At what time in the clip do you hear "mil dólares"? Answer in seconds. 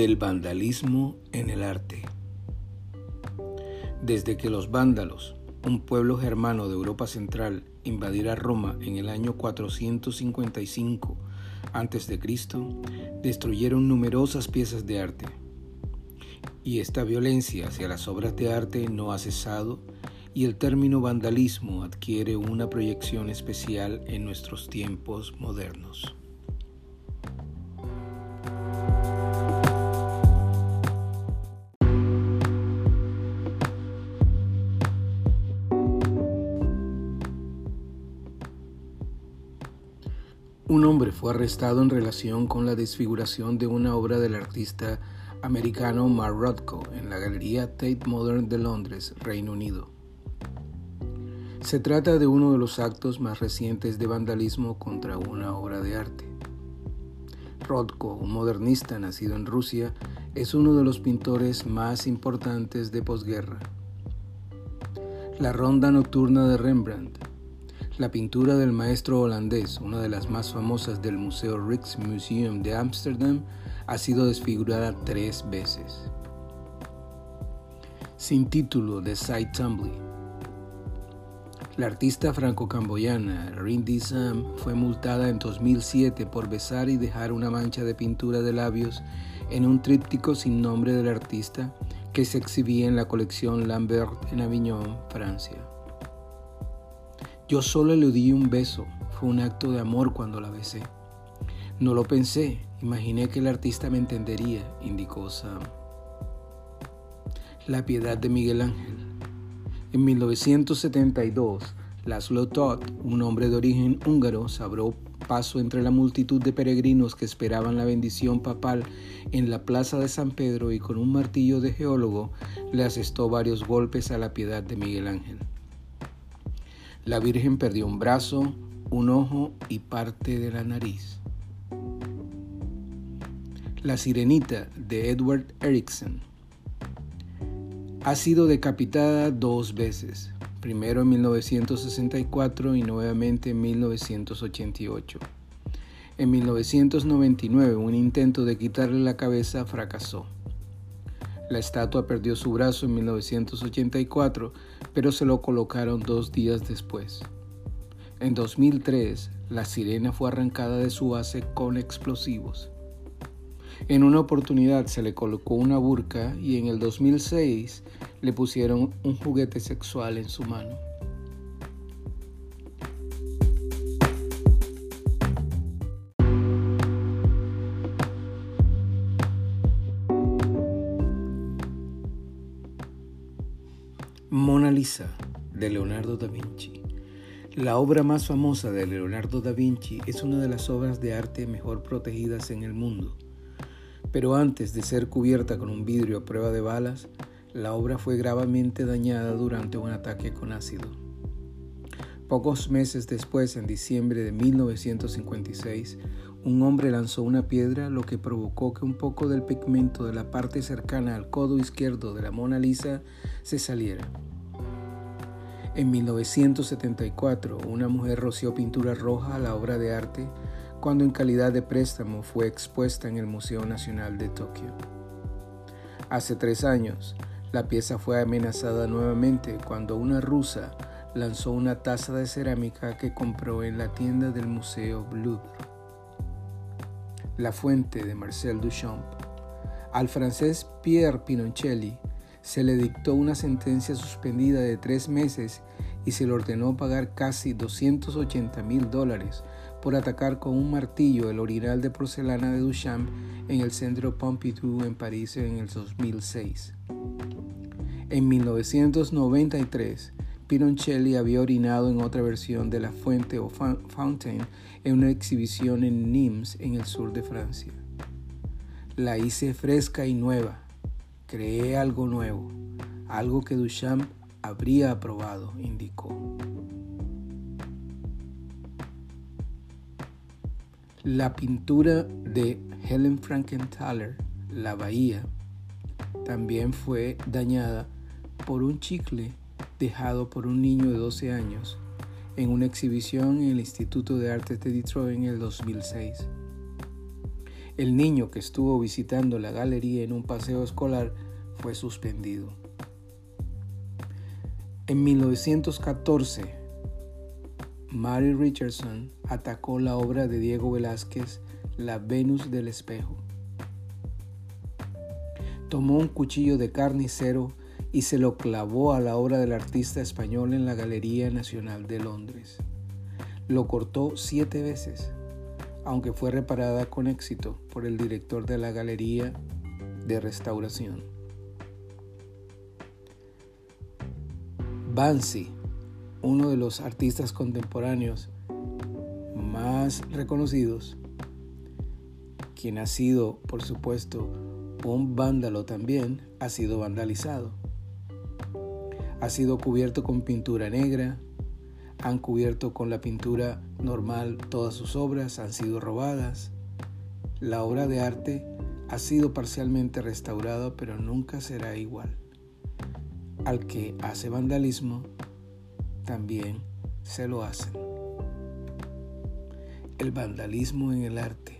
248.62-249.44